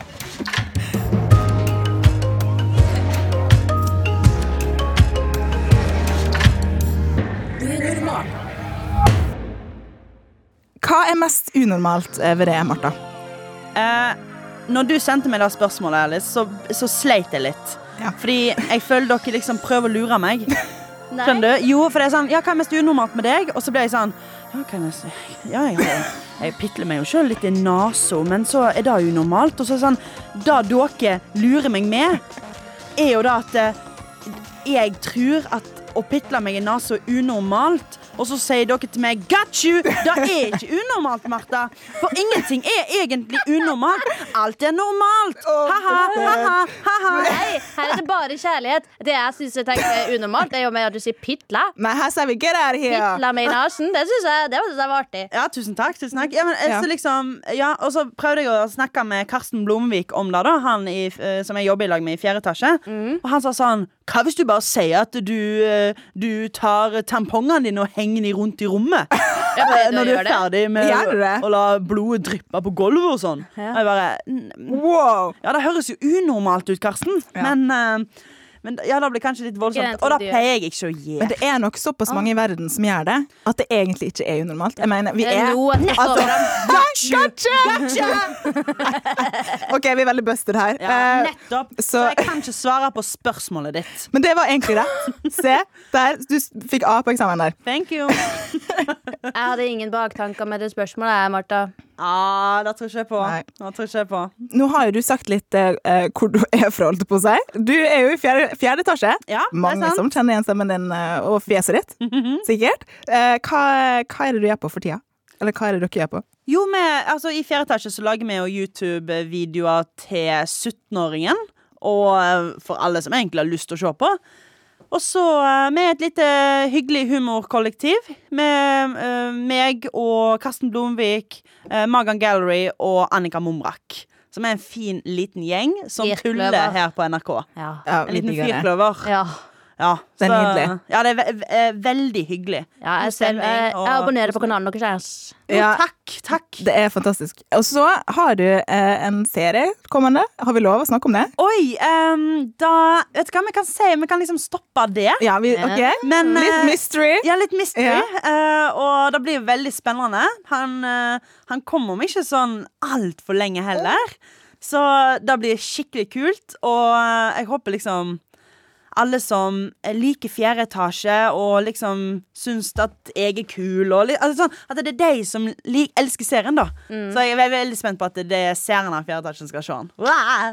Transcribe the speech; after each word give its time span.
mest 11.51 11.55
unormalt 11.55 12.19
eh, 12.19 12.37
ved 12.37 12.47
det, 12.47 12.63
Martha? 12.65 12.91
Eh, 13.75 14.15
når 14.69 14.83
du 14.83 14.99
sendte 14.99 15.29
meg 15.29 15.39
det 15.41 15.51
spørsmålet, 15.51 16.05
Alice, 16.05 16.27
så, 16.27 16.47
så 16.71 16.87
sleit 16.87 17.31
jeg 17.31 17.41
litt. 17.41 17.77
Ja. 17.99 18.11
Fordi 18.17 18.53
jeg 18.55 18.81
føler 18.81 19.07
dere 19.07 19.33
liksom 19.35 19.59
prøver 19.59 19.89
å 19.89 19.93
lure 19.93 20.19
meg. 20.19 20.45
Skjønner 21.11 21.59
du? 21.59 21.65
Jo, 21.67 21.89
for 21.89 21.99
det 21.99 22.05
er 22.05 22.13
sånn 22.13 22.29
Ja, 22.31 22.39
hva 22.39 22.53
er 22.53 22.57
mest 22.61 22.71
unormalt 22.71 23.15
med 23.19 23.25
deg? 23.25 23.49
Og 23.51 23.59
så 23.59 23.71
blir 23.73 23.83
jeg 23.83 23.91
sånn 23.91 24.13
Ja, 24.53 24.61
hva 24.61 24.77
jeg 24.77 24.79
mest 24.79 25.03
Ja, 25.43 25.63
jeg, 25.67 25.75
jeg, 25.83 26.05
jeg 26.39 26.53
pitler 26.55 26.87
meg 26.87 27.01
jo 27.01 27.07
sjøl 27.09 27.27
litt 27.33 27.43
i 27.43 27.51
nesa, 27.51 28.21
men 28.23 28.45
så 28.47 28.69
er 28.69 28.85
det 28.87 28.93
unormalt. 29.09 29.59
Og 29.59 29.67
så 29.67 29.75
er 29.75 29.81
det 29.81 29.83
sånn 29.89 29.99
Det 30.47 30.61
dere 30.71 31.17
lurer 31.35 31.73
meg 31.73 31.89
med, 31.91 32.39
er 32.95 33.11
jo 33.17 33.25
da 33.27 33.41
at 33.43 33.59
eh, 33.59 33.83
jeg 34.71 34.95
tror 35.03 35.51
at 35.51 35.67
å 35.99 36.05
pitle 36.07 36.39
meg 36.39 36.61
i 36.61 36.63
nesa 36.63 36.95
er 36.95 37.19
unormalt. 37.19 37.99
Og 38.19 38.27
så 38.27 38.37
sier 38.41 38.65
dere 38.69 38.77
til 38.87 39.01
meg 39.01 39.21
'got 39.27 39.63
you'! 39.65 39.81
Det 39.81 40.13
er 40.13 40.51
ikke 40.51 40.67
unormalt, 40.79 41.27
Martha. 41.31 41.67
For 41.99 42.09
ingenting 42.15 42.63
er 42.65 42.83
egentlig 43.01 43.39
unormalt. 43.47 44.03
Alt 44.35 44.63
er 44.63 44.73
normalt. 44.75 45.39
Ha-ha, 45.47 45.95
ha-ha, 46.15 46.57
ha-ha. 46.87 47.13
Nei, 47.25 47.59
her 47.77 47.91
er 47.91 47.95
det 48.01 48.07
bare 48.07 48.37
kjærlighet. 48.37 48.83
Det 48.99 49.13
jeg 49.15 49.33
syns 49.37 49.57
er 49.57 50.15
unormalt, 50.17 50.53
er 50.53 50.65
jo 50.65 50.71
med 50.75 50.89
at 50.89 50.93
du 50.93 50.99
sier 50.99 51.15
pitla. 51.21 51.63
Nei, 51.75 51.93
her 51.95 52.09
sier 52.09 52.27
vi 52.27 52.35
'get 52.35 52.55
out 52.55 52.75
of 52.75 52.81
here'. 52.81 53.15
Pitla 53.15 53.31
med 53.31 53.43
i 53.43 53.47
nesen. 53.47 53.93
Det 53.95 54.03
syns 54.11 54.27
jeg, 54.31 54.51
det 54.51 54.59
synes 54.65 54.79
jeg 54.83 54.89
var 54.89 54.99
artig. 55.05 55.23
Ja, 55.33 55.47
tusen 55.47 55.75
takk. 55.75 55.99
tusen 55.99 56.17
takk 56.19 56.33
ja, 56.33 56.43
men, 56.43 56.55
eh, 56.55 56.69
Ja. 56.71 56.81
Så 56.81 56.87
liksom, 56.87 57.41
ja, 57.55 57.75
Og 57.79 57.91
så 57.91 58.05
prøvde 58.17 58.43
jeg 58.43 58.51
å 58.51 58.67
snakke 58.69 59.03
med 59.05 59.27
Karsten 59.27 59.65
Blomvik 59.65 60.11
om 60.13 60.31
det, 60.31 60.43
da 60.45 60.59
Han 60.59 60.87
i, 60.87 61.05
eh, 61.07 61.43
som 61.43 61.55
jeg 61.57 61.65
jobber 61.65 61.85
i 61.85 61.87
lag 61.87 62.03
med 62.03 62.13
i 62.13 62.21
fjerde 62.21 62.41
etasje. 62.41 62.79
Og 63.23 63.29
han 63.29 63.41
sa 63.41 63.49
sånn 63.49 63.87
Hva 64.11 64.23
hvis 64.27 64.35
du 64.35 64.43
bare 64.47 64.63
sier 64.65 65.05
at 65.05 65.15
du, 65.23 65.37
eh, 65.63 65.93
du 66.19 66.47
tar 66.51 66.97
tampongene 67.07 67.61
dine 67.69 67.85
og 67.85 67.93
henger 67.95 68.25
de 68.25 68.33
rundt 68.35 68.61
i 68.61 68.67
rommet? 68.67 69.07
Når 69.91 70.05
du 70.07 70.11
er 70.15 70.27
ferdig 70.27 70.63
med 70.71 70.91
å 71.43 71.49
la 71.51 71.63
blodet 71.83 72.23
dryppe 72.27 72.61
på 72.63 72.71
gulvet 72.75 73.07
og 73.13 73.19
sånn. 73.19 73.41
Ja. 73.59 73.71
Og 73.73 73.79
jeg 73.81 73.87
bare 73.87 74.05
"Mm, 74.27 74.69
Wow! 74.81 75.33
Ja, 75.43 75.51
det 75.55 75.63
høres 75.65 75.89
jo 75.91 75.95
unormalt 75.99 76.69
ut, 76.71 76.79
Karsten. 76.83 77.19
Ja. 77.35 77.43
Men, 77.53 77.65
eh, 77.71 78.27
men 78.63 78.77
ja, 78.87 78.99
det 78.99 79.09
blir 79.11 79.21
kanskje 79.23 79.47
litt 79.49 79.57
voldsomt. 79.61 79.97
Og 80.03 80.09
da 80.13 80.17
pleier 80.21 80.55
jeg 80.59 80.63
ikke 80.69 80.89
å 80.89 80.93
gi. 80.93 81.17
Men 81.19 81.27
det 81.31 81.39
er 81.43 81.57
nok 81.63 81.77
såpass 81.81 82.11
mange 82.13 82.31
i 82.31 82.37
verden 82.37 82.69
som 82.69 82.83
gjør 82.85 83.03
det, 83.09 83.17
at 83.49 83.57
det 83.57 83.67
egentlig 83.73 84.11
ikke 84.13 84.27
er 84.29 84.43
unormalt. 84.45 84.77
Jeg 84.79 84.89
mener, 84.91 85.13
vi 85.17 85.23
Det 85.25 85.33
er 85.33 85.51
Altså, 85.97 86.21
fram. 86.21 86.41
OK, 89.75 89.85
vi 89.95 90.01
er 90.03 90.05
veldig 90.11 90.25
busted 90.27 90.55
her. 90.59 90.77
Ja, 90.81 90.89
Eh, 91.01 91.23
nettopp. 91.31 91.67
Så, 91.79 91.85
så- 91.91 92.03
jeg 92.09 92.17
kan 92.27 92.37
ikke 92.41 92.53
svare 92.53 92.91
på 92.91 93.01
spørsmålet 93.01 93.73
ditt. 93.73 94.07
men 94.13 94.21
det 94.21 94.35
var 94.35 94.45
egentlig 94.45 94.77
rett. 94.77 95.33
Se, 95.33 95.57
der. 95.93 96.17
Du 96.29 96.35
fikk 96.67 96.83
A 96.85 97.01
på 97.01 97.11
eksamen 97.15 97.37
der. 97.39 97.51
Thank 97.65 97.91
you. 97.91 98.09
Jeg 99.31 99.33
hadde 99.35 99.65
ingen 99.67 99.91
baktanker 99.91 100.45
med 100.45 100.59
det 100.59 100.71
spørsmålet, 100.71 101.11
jeg, 101.13 101.31
Martha. 101.31 101.59
Ah, 102.01 102.63
det 102.65 102.71
tror 102.79 102.89
ikke 102.89 103.01
jeg 103.03 103.07
på. 103.11 103.19
Nei. 103.21 103.41
Det 103.61 103.71
tror 103.77 103.87
ikke 103.87 103.99
jeg 103.99 104.07
på. 104.09 104.21
Nå 104.57 104.67
har 104.73 104.87
jo 104.89 104.95
du 104.95 105.01
sagt 105.05 105.29
litt 105.29 105.57
eh, 105.57 105.75
eh, 105.85 106.07
hvor 106.17 106.31
du 106.33 106.39
er 106.57 106.71
fra, 106.73 106.87
holdt 106.89 107.05
på 107.09 107.19
å 107.19 107.21
si. 107.27 107.35
Du 107.53 107.73
er 107.77 108.07
jo 108.07 108.15
i 108.15 108.19
fjerde, 108.21 108.47
fjerde 108.57 108.81
etasje. 108.85 109.13
Ja, 109.29 109.43
Mange 109.53 109.91
som 109.97 110.09
kjenner 110.09 110.33
igjen 110.35 110.47
stemmen 110.47 110.71
din 110.73 110.89
eh, 110.95 111.29
og 111.29 111.43
fjeset 111.45 111.77
ditt. 111.77 111.95
Sikkert. 112.49 112.87
Eh, 113.05 113.37
hva, 113.45 113.61
hva 114.01 114.27
er 114.27 114.33
det 114.37 114.41
du 114.41 114.49
gjør 114.49 114.61
på 114.65 114.73
for 114.73 114.83
tida? 114.83 114.97
Eller 115.41 115.53
hva 115.57 115.69
er 115.69 115.77
det 115.77 115.85
dere 115.85 116.03
gjør 116.03 116.11
på? 116.17 116.23
Jo, 116.49 116.65
med, 116.69 117.05
altså, 117.13 117.31
I 117.33 117.43
fjerde 117.45 117.69
etasje 117.69 117.93
så 117.93 118.03
lager 118.05 118.27
vi 118.27 118.39
jo 118.39 118.49
YouTube-videoer 118.61 119.85
til 120.01 120.31
17-åringen. 120.45 121.37
Og 121.85 122.07
eh, 122.17 122.49
for 122.65 122.81
alle 122.81 123.01
som 123.05 123.13
egentlig 123.17 123.43
har 123.45 123.49
lyst 123.49 123.69
til 123.71 123.77
å 123.79 123.83
se 123.85 123.93
på. 124.01 124.09
Og 124.91 124.99
så 124.99 125.23
eh, 125.39 125.69
med 125.71 125.93
et 125.93 126.01
lite 126.09 126.25
hyggelig 126.73 127.05
humorkollektiv. 127.13 128.09
Med 128.35 128.97
eh, 128.99 129.35
meg 129.35 129.87
og 129.93 130.41
Karsten 130.43 130.71
Blomvik, 130.73 131.39
eh, 131.69 131.85
Magan 131.87 132.19
Gallery 132.19 132.65
og 132.77 133.05
Annika 133.11 133.39
Mumrak. 133.39 134.01
Som 134.31 134.45
er 134.47 134.55
en 134.55 134.63
fin, 134.63 135.01
liten 135.05 135.43
gjeng 135.43 135.73
som 135.91 136.07
Firkløver. 136.07 136.51
tuller 136.51 136.75
her 136.75 136.91
på 136.95 137.03
NRK. 137.03 137.31
Ja. 137.59 137.71
En 138.07 138.13
liten 138.15 138.35
firkløver. 138.35 139.07
ja. 139.11 139.23
Ja, 139.81 139.95
Det 140.19 140.27
er 140.27 140.29
så- 140.29 140.37
nydelig. 140.37 140.79
Ja, 140.93 140.99
det 141.03 141.11
er 141.11 141.17
ve 141.17 141.33
ve 141.41 141.61
veldig 141.81 142.21
hyggelig. 142.29 142.59
ja 142.83 142.97
jeg, 143.03 143.13
ser, 143.13 143.25
stemning 143.25 143.43
jeg, 143.47 143.71
jeg 143.73 143.95
abonnerer 143.97 144.31
på 144.35 144.41
kanalen 144.43 144.71
deres. 144.71 145.33
Ja. 145.49 145.71
takk, 145.75 146.13
takk. 146.23 146.59
Det 146.63 146.73
er 146.77 146.89
fantastisk. 146.93 147.41
Og 147.57 147.63
så 147.65 147.83
har 148.07 148.35
du 148.39 148.45
eh, 148.45 149.07
en 149.07 149.25
serie 149.25 149.73
kommende. 149.89 150.21
Har 150.39 150.53
vi 150.53 150.61
lov 150.63 150.83
å 150.83 150.85
snakke 150.87 151.09
om 151.09 151.17
det? 151.17 151.25
Oi, 151.41 151.75
um, 152.13 152.53
da 152.61 153.01
Vet 153.13 153.27
du 153.27 153.33
hva 153.35 153.43
vi 153.47 153.51
kan 153.57 153.65
si? 153.67 153.89
Vi 153.99 154.07
kan 154.07 154.21
liksom 154.21 154.37
stoppe 154.39 154.85
det. 154.93 155.09
Ja, 155.25 155.39
vi, 155.39 155.55
Ja. 155.57 155.65
ok. 155.65 156.05
Men, 156.07 156.33
Litt 156.35 156.53
eh, 156.53 156.65
mystery. 156.69 157.17
Ja, 157.25 157.35
litt 157.35 157.51
mystery. 157.57 157.83
Ja. 157.89 158.01
eh, 158.23 158.69
og 158.77 159.11
det 159.17 159.23
blir 159.25 159.41
veldig 159.43 159.73
spennende. 159.73 160.23
Han, 160.53 160.83
uh, 160.85 161.19
han 161.49 161.61
kommer 161.61 161.93
om 161.97 162.01
ikke 162.05 162.23
sånn 162.23 162.65
altfor 162.85 163.35
lenge 163.35 163.63
heller. 163.65 164.15
Så 164.61 164.79
det 165.25 165.39
blir 165.41 165.57
skikkelig 165.57 166.07
kult. 166.13 166.55
Og 166.61 166.93
eh, 166.95 167.39
jeg 167.41 167.47
håper 167.49 167.71
liksom 167.79 168.19
alle 168.99 169.19
som 169.23 169.71
liker 169.95 170.29
fjerde 170.29 170.65
etasje 170.67 171.17
og 171.37 171.63
liksom 171.63 172.01
syns 172.35 172.71
at 172.81 173.11
jeg 173.15 173.37
er 173.39 173.47
kul, 173.47 173.91
og 173.93 174.09
altså 174.17 174.43
sånn, 174.43 174.55
at 174.69 174.81
det 174.83 174.93
er 174.93 174.97
de 175.15 175.23
som 175.25 175.45
lik 175.65 175.91
elsker 175.99 176.27
serien, 176.27 176.55
da. 176.57 176.67
Mm. 176.89 177.11
Så 177.13 177.23
jeg 177.23 177.37
er 177.39 177.53
veldig 177.53 177.77
spent 177.79 177.99
på 178.01 178.05
at 178.09 178.19
det 178.27 178.41
er 178.51 178.57
serien 178.59 178.91
av 178.93 179.05
fjerde 179.07 179.23
etasje 179.29 179.45
som 179.45 179.51
skal 179.51 179.63
se 179.63 179.73
den. 179.79 179.91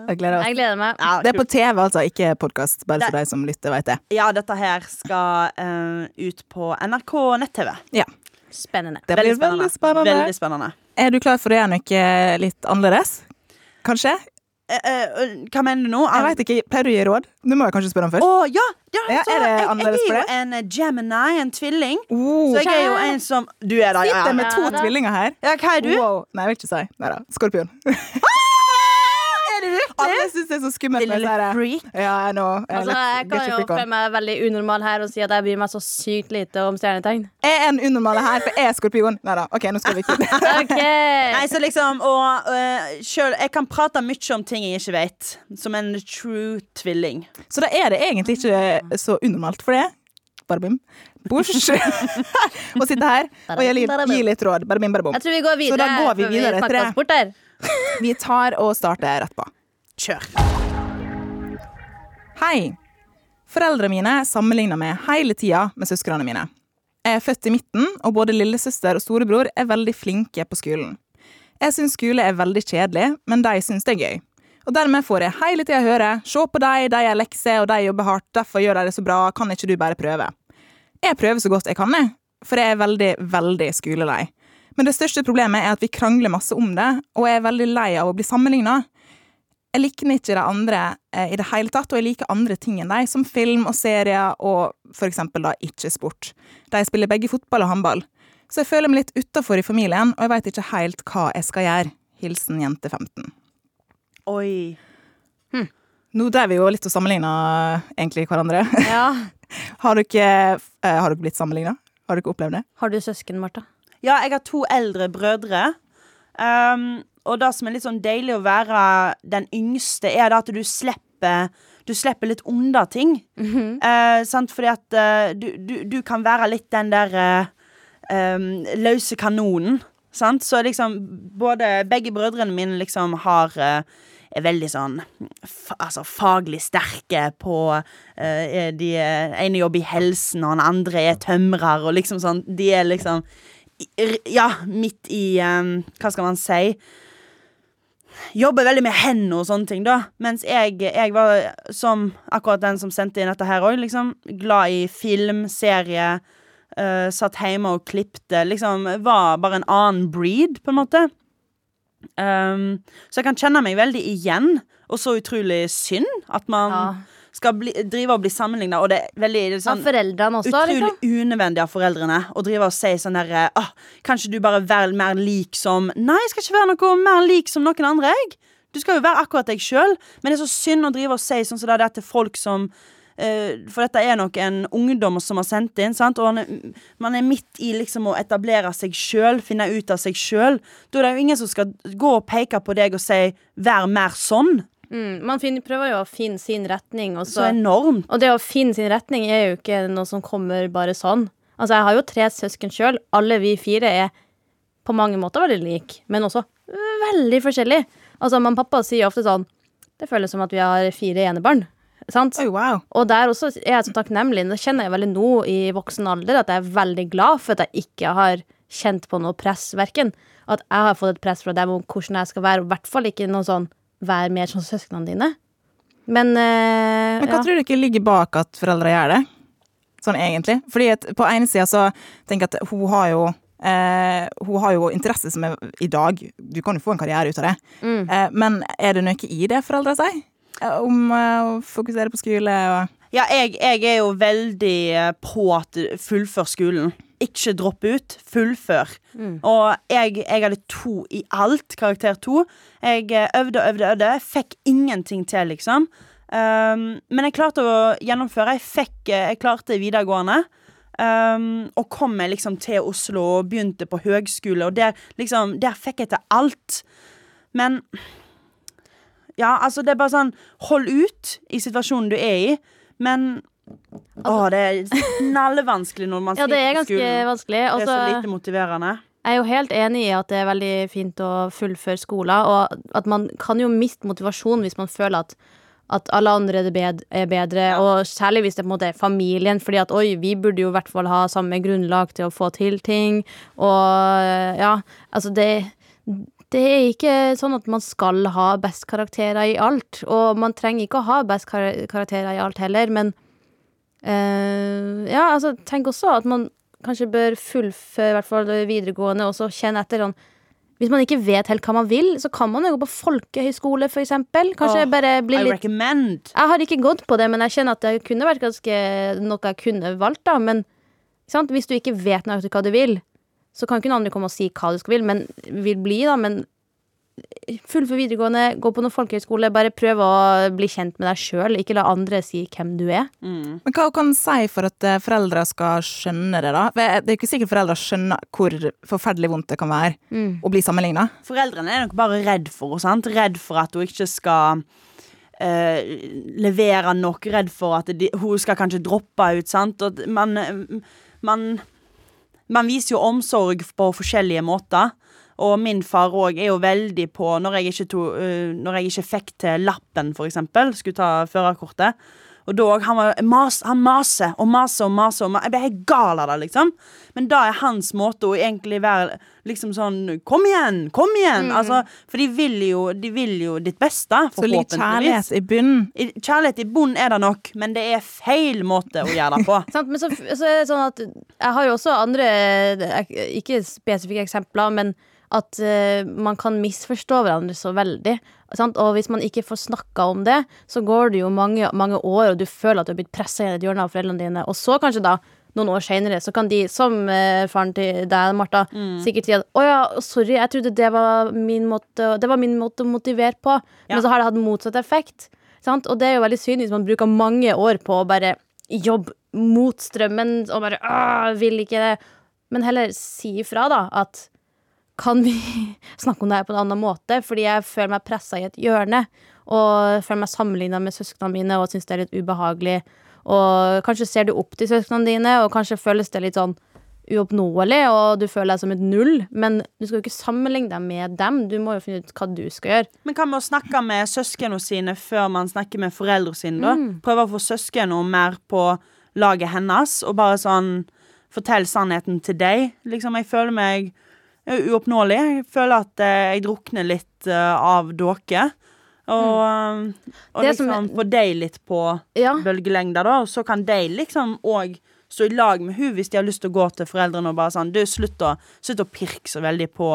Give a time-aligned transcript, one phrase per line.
[0.09, 0.97] Jeg gleder Jeg gleder meg.
[1.01, 1.45] Ja, Det er på.
[1.49, 2.87] TV, altså, ikke podkast.
[2.87, 3.99] Bare så Det- de som lytter, vet det.
[4.11, 7.77] Ja, dette her skal uh, ut på NRK nett-TV.
[7.93, 8.05] Ja,
[8.51, 9.01] Spennende.
[9.07, 10.15] det blir veldig spennende.
[10.15, 10.73] Veldig spennende.
[10.97, 13.23] Er du klar for å gjøre noe litt annerledes?
[13.85, 14.17] Kanskje?
[14.69, 16.03] Eh, eh, hva mener du nå?
[16.13, 17.29] Jeg vet ikke, Pleier du å gi råd?
[17.49, 18.27] Nå må jeg kanskje spørre om først.
[18.27, 18.67] Oh, ja!
[18.93, 22.03] ja, Ja, er det annerledes jeg er jo en eh, Gemini, en tvilling.
[22.13, 24.21] Oh, Så jeg er jo en som Du er da, ja.
[24.21, 25.33] Sitter med to tvillinger her.
[25.43, 25.93] ja hva er du?
[25.97, 26.25] Wow.
[26.37, 26.85] Nei, jeg vil ikke si.
[27.01, 27.21] Nei da.
[27.33, 27.73] Skorpion.
[30.05, 31.09] Alle syns det er så skummelt.
[31.11, 31.85] Lille freak.
[31.93, 32.53] Ja, jeg know.
[32.63, 35.35] Jeg er Altså, jeg kan jo your føle meg veldig unormal her og si at
[35.35, 37.27] jeg bryr meg så sykt lite om stjernetegn.
[37.45, 39.19] Jeg er en unormal her, for jeg er skorpion.
[39.27, 39.47] Nei da.
[39.51, 40.17] OK, nå skal vi ikke
[40.63, 44.97] Ok Nei, så liksom Og uh, sjøl jeg kan prate mye om ting jeg ikke
[44.97, 45.35] vet.
[45.59, 47.27] Som en true tvilling.
[47.51, 49.87] Så da er det egentlig ikke så unormalt for det.
[50.49, 50.79] Bare bim.
[51.29, 51.69] Bush.
[52.81, 54.65] Å sitte her og gi, litt- gi litt råd.
[54.69, 55.13] Bare barbom.
[55.19, 55.77] Jeg tror vi går videre.
[55.77, 57.33] Så da går vi videre.
[58.01, 59.45] Vi tar og starter rett på.
[59.99, 60.23] Kjør.
[62.39, 62.77] Hei.
[63.49, 66.45] Foreldrene mine sammenligner meg hele tida med søsknene mine.
[67.07, 70.97] Jeg er født i midten, og både lillesøster og storebror er veldig flinke på skolen.
[71.59, 74.21] Jeg syns skole er veldig kjedelig, men de syns det er gøy.
[74.69, 77.79] Og dermed får jeg hele tida høre 'se på de, de gjør lekser, og de
[77.87, 80.31] jobber hardt, derfor gjør de det så bra, kan ikke du bare prøve'?
[81.03, 82.11] Jeg prøver så godt jeg kan, jeg,
[82.45, 84.29] for jeg er veldig, veldig skolelei.
[84.77, 87.67] Men det største problemet er at vi krangler masse om det, og jeg er veldig
[87.67, 88.85] lei av å bli sammenligna.
[89.75, 90.83] Jeg liker ikke de andre
[91.13, 93.77] eh, i det hele tatt, og jeg liker andre ting enn de, som film og
[93.77, 96.33] serier og for eksempel da ikke sport.
[96.73, 98.05] De spiller begge fotball og håndball.
[98.49, 101.49] Så jeg føler meg litt utafor i familien, og jeg veit ikke helt hva jeg
[101.51, 101.95] skal gjøre.
[102.19, 103.29] Hilsen jente 15.
[104.33, 104.77] Oi.
[106.17, 107.33] Nå drev vi jo litt og sammenligna
[107.97, 108.65] egentlig hverandre.
[108.89, 109.09] Ja.
[109.81, 111.73] Har dere, eh, har dere blitt sammenligna?
[112.09, 112.63] Har dere opplevd det?
[112.81, 113.63] Har du søsken, Martha?
[114.05, 115.63] Ja, jeg har to eldre brødre.
[116.37, 118.81] Um, og det som er litt sånn deilig å være
[119.23, 121.49] den yngste, er det at du slipper
[121.89, 123.15] Du slipper litt unna ting.
[123.83, 124.51] Eh, sant?
[124.53, 128.37] Fordi at eh, du, du, du kan være litt den der eh,
[128.77, 129.81] løse kanonen.
[130.13, 130.45] Sant?
[130.45, 130.99] Så liksom
[131.39, 133.83] både Begge brødrene mine liksom har eh,
[134.37, 134.99] er veldig sånn
[135.81, 137.57] altså faglig sterke på
[138.21, 142.43] eh, De er- ene jobber i helsen, og den andre er tømrer, og liksom sånn
[142.47, 143.25] De er liksom
[144.29, 146.75] Ja, midt i eh, Hva skal man si?
[148.39, 149.99] Jobber veldig med hendene og sånne ting, da.
[150.23, 154.15] Mens jeg, jeg var som akkurat den som sendte inn dette her òg, liksom.
[154.41, 156.19] Glad i film, serie.
[156.79, 158.45] Uh, satt hjemme og klipte.
[158.47, 161.07] Liksom var bare en annen breed, på en måte.
[162.19, 162.79] Um,
[163.09, 166.85] så jeg kan kjenne meg veldig igjen, og så utrolig synd at man Ja.
[167.39, 168.81] Skal bli, drive og bli sammenligna.
[168.83, 171.15] Og det er veldig det er Av sånn, foreldrene også, utrolig liksom?
[171.23, 173.73] unødvendig av foreldrene å drive og si sånn der ah,
[174.07, 177.51] Kanskje du bare være mer lik som Nei, jeg skal ikke være noe mer lik
[177.53, 178.39] som noen andre, jeg.
[178.75, 179.97] Du skal jo være akkurat deg sjøl.
[180.23, 182.37] Men det er så synd å drive og si sånn som det er til folk
[182.39, 182.69] som
[183.17, 186.21] eh, For dette er nok en ungdom som har sendt inn, sant?
[186.21, 190.19] og er, man er midt i liksom å etablere seg sjøl, finne ut av seg
[190.19, 190.61] sjøl.
[190.91, 193.89] Da er det jo ingen som skal gå og peke på deg og si 'vær
[193.91, 194.67] mer sånn'.
[194.89, 198.07] Mm, man finner, prøver jo å finne sin retning, og Så så enormt.
[198.09, 201.27] Og det å finne sin retning er jo ikke noe som kommer bare sånn.
[201.59, 203.01] Altså, jeg har jo tre søsken sjøl.
[203.13, 204.13] Alle vi fire er
[204.89, 206.45] på mange måter veldig like, men også
[207.05, 207.89] veldig forskjellige.
[208.19, 209.45] Altså, mamma og pappa sier ofte sånn
[209.99, 211.65] Det føles som at vi har fire enebarn.
[212.09, 212.39] Sant?
[212.39, 212.79] Oh, wow.
[212.95, 214.45] Og der også er jeg så takknemlig.
[214.49, 217.67] Det kjenner jeg veldig nå i voksen alder, at jeg er veldig glad for at
[217.67, 220.15] jeg ikke har kjent på noe press, verken.
[220.47, 222.73] At jeg har fått et press fra dem om hvordan jeg skal være, og i
[222.73, 223.67] hvert fall ikke noe sånn
[224.05, 225.33] vær mer som søsknene dine.
[226.09, 227.43] Men, uh, Men hva ja.
[227.45, 229.21] tror ikke ligger bak at foreldre gjør det?
[230.05, 230.61] Sånn egentlig.
[230.73, 231.89] Fordi at på ene sida så
[232.29, 233.29] tenker jeg at hun har jo
[233.59, 236.21] Uh, Hun har jo interesse som er i dag.
[236.39, 237.55] Du kan jo få en karriere ut av det.
[237.83, 238.05] Mm.
[238.07, 240.21] Uh, men er det noe i det foreldre sier?
[240.63, 241.25] Uh, om å
[241.67, 244.79] fokusere på skole og Ja, jeg, jeg er jo veldig
[245.25, 246.95] på at du fullfør skolen.
[247.25, 248.93] Ikke dropp ut, fullfør.
[249.43, 252.45] Og jeg, jeg hadde to i alt, karakter to.
[252.83, 254.13] Jeg eh, øvde og øvde og øvde.
[254.23, 255.89] Fikk ingenting til, liksom.
[256.29, 258.59] Um, men jeg klarte å gjennomføre.
[258.59, 260.43] Jeg, fikk, eh, jeg klarte videregående.
[260.99, 265.77] Um, og kom meg liksom til Oslo og begynte på høgskole, og der, liksom, der
[265.79, 266.81] fikk jeg til alt.
[267.55, 267.79] Men
[269.39, 270.33] ja, altså, det er bare sånn
[270.67, 272.57] Hold ut i situasjonen du er i,
[272.99, 273.29] men
[274.25, 274.81] Å, det er
[275.19, 277.29] knallvanskelig når man Ja, det er ganske skolen.
[277.33, 277.61] vanskelig.
[277.61, 278.97] Det er så Altså, lite motiverende.
[279.25, 282.83] jeg er jo helt enig i at det er veldig fint å fullføre skolen, og
[282.95, 285.37] at man kan jo miste motivasjon hvis man føler at
[285.89, 287.79] at alle andre er bedre, ja.
[287.81, 289.61] og særlig hvis det på en måte er familien.
[289.61, 292.51] Fordi at oi, vi burde jo i hvert fall ha samme grunnlag til å få
[292.53, 293.23] til ting.
[293.57, 294.75] Og ja,
[295.09, 295.73] altså det
[296.53, 300.03] Det er ikke sånn at man skal ha best karakterer i alt.
[300.09, 303.28] Og man trenger ikke å ha best kar karakterer i alt heller, men eh,
[304.05, 306.49] Ja, altså, tenk også at man
[306.87, 310.15] kanskje bør fullføre i hvert fall videregående, og så kjenne etter sånn
[310.79, 313.89] Hvis man ikke vet helt hva man vil, så kan man jo gå på folkehøyskole,
[313.91, 314.53] eksempel.
[314.59, 316.31] Kanskje oh, bare bli I recommend.
[316.31, 318.77] Jeg har ikke gått på det, men jeg kjenner at det kunne vært ganske
[319.19, 320.37] noe jeg kunne valgt, da.
[320.39, 320.63] Men
[321.27, 321.51] sant?
[321.51, 322.95] hvis du ikke vet nøyaktig hva du vil,
[323.51, 326.05] så kan ikke noen andre komme og si hva du skal vil, men vil bli,
[326.07, 326.15] da.
[326.15, 326.45] Men
[327.69, 330.11] fullfør videregående, gå på noen folkehøyskole, bare prøv å
[330.57, 333.09] bli kjent med deg sjøl, ikke la andre si hvem du er.
[333.25, 333.61] Mm.
[333.65, 336.67] Men hva kan en si for at eh, foreldre skal skjønne det, da?
[336.75, 338.59] For Det er ikke sikkert foreldre skjønner hvor
[338.89, 341.09] forferdelig vondt det kan være å bli sammenligna.
[341.27, 342.85] Foreldrene er nok bare redd for henne.
[342.85, 343.09] sant?
[343.15, 344.67] Redd for at hun ikke skal
[345.39, 345.85] Uh,
[346.43, 347.29] levere nok.
[347.31, 349.47] Redd for at de, hun skal kanskje droppe ut.
[349.47, 349.79] sant?
[349.87, 350.35] Og man,
[351.23, 351.45] man,
[352.51, 354.91] man viser jo omsorg på forskjellige måter.
[355.39, 358.93] Og min far òg er jo veldig på Når jeg ikke, to, uh, når jeg
[358.93, 361.95] ikke fikk til lappen, for eksempel, skulle ta førerkortet.
[362.49, 365.27] Og da han, var, mas, han maser og maser og maser.
[365.27, 365.45] Og maser.
[365.45, 366.71] jeg ble helt gal av det, liksom.
[367.19, 369.19] Men da er hans måte å egentlig være
[369.49, 370.79] liksom sånn Kom igjen!
[370.95, 371.51] Kom igjen!
[371.53, 375.85] Altså, for de vil, jo, de vil jo ditt beste, Så litt kjærlighet i bunnen.
[376.17, 379.61] Kjærlighet i bunnen er det nok, men det er feil måte å gjøre det på.
[379.75, 379.93] Sant?
[379.93, 382.33] Men så, så er det sånn at jeg har jo også andre,
[383.43, 384.97] ikke spesifikke eksempler, men
[385.35, 388.15] at uh, man kan misforstå hverandre så veldig.
[388.57, 388.79] Sant?
[388.81, 390.39] Og hvis man ikke får snakka om det,
[390.71, 393.45] så går det jo mange, mange år, og du føler at du har blitt pressa
[393.45, 394.45] i et hjørne av foreldrene dine.
[394.49, 395.19] Og så kanskje da,
[395.59, 398.65] noen år senere, så kan de, som uh, faren til deg, Martha,
[399.05, 402.57] sikkert si at å ja, sorry, jeg trodde det var min måte, det var min
[402.61, 403.59] måte å motivere på,
[403.89, 403.97] Ja.
[403.97, 405.29] men så har det hatt motsatt effekt.
[405.65, 405.89] Sant?
[405.91, 408.37] Og det er jo veldig synd hvis man bruker mange år på å bare
[408.71, 411.95] jobbe mot strømmen og bare «Åh, vil ikke det.
[412.55, 414.29] Men heller si ifra, da, at
[414.99, 415.35] kan vi
[416.03, 417.21] snakke om det her på en annen måte?
[417.25, 419.05] Fordi jeg føler meg pressa i et hjørne.
[419.49, 422.81] Og føler meg sammenligna med søsknene mine og syns det er litt ubehagelig.
[423.29, 426.55] Og kanskje ser du opp til søsknene dine, og kanskje føles det litt sånn
[427.09, 429.15] uoppnåelig, og du føler deg som et null.
[429.31, 431.41] Men du skal jo ikke sammenligne deg med dem.
[431.49, 432.91] Du må jo finne ut hva du skal gjøre.
[433.09, 436.77] Men hva med å snakke med søsknene sine før man snakker med foreldrene sine, da?
[437.05, 438.65] Prøve å få søsknene mer på
[439.19, 440.73] laget hennes, og bare sånn
[441.29, 442.71] Fortell sannheten til deg.
[442.89, 443.91] Liksom, jeg føler meg
[444.49, 445.19] uoppnåelig.
[445.19, 448.49] Jeg føler at eh, jeg drukner litt eh, av dåke.
[449.09, 451.83] Og, eh, og liksom som få deg litt på
[452.19, 452.35] Ja.
[452.45, 453.19] bølgelengder, da.
[453.25, 454.79] Og så kan de liksom òg
[455.09, 457.37] stå i lag med hun hvis de har lyst til å gå til foreldrene og
[457.39, 459.89] bare sånn Du, slutt å, slutt å pirke så veldig på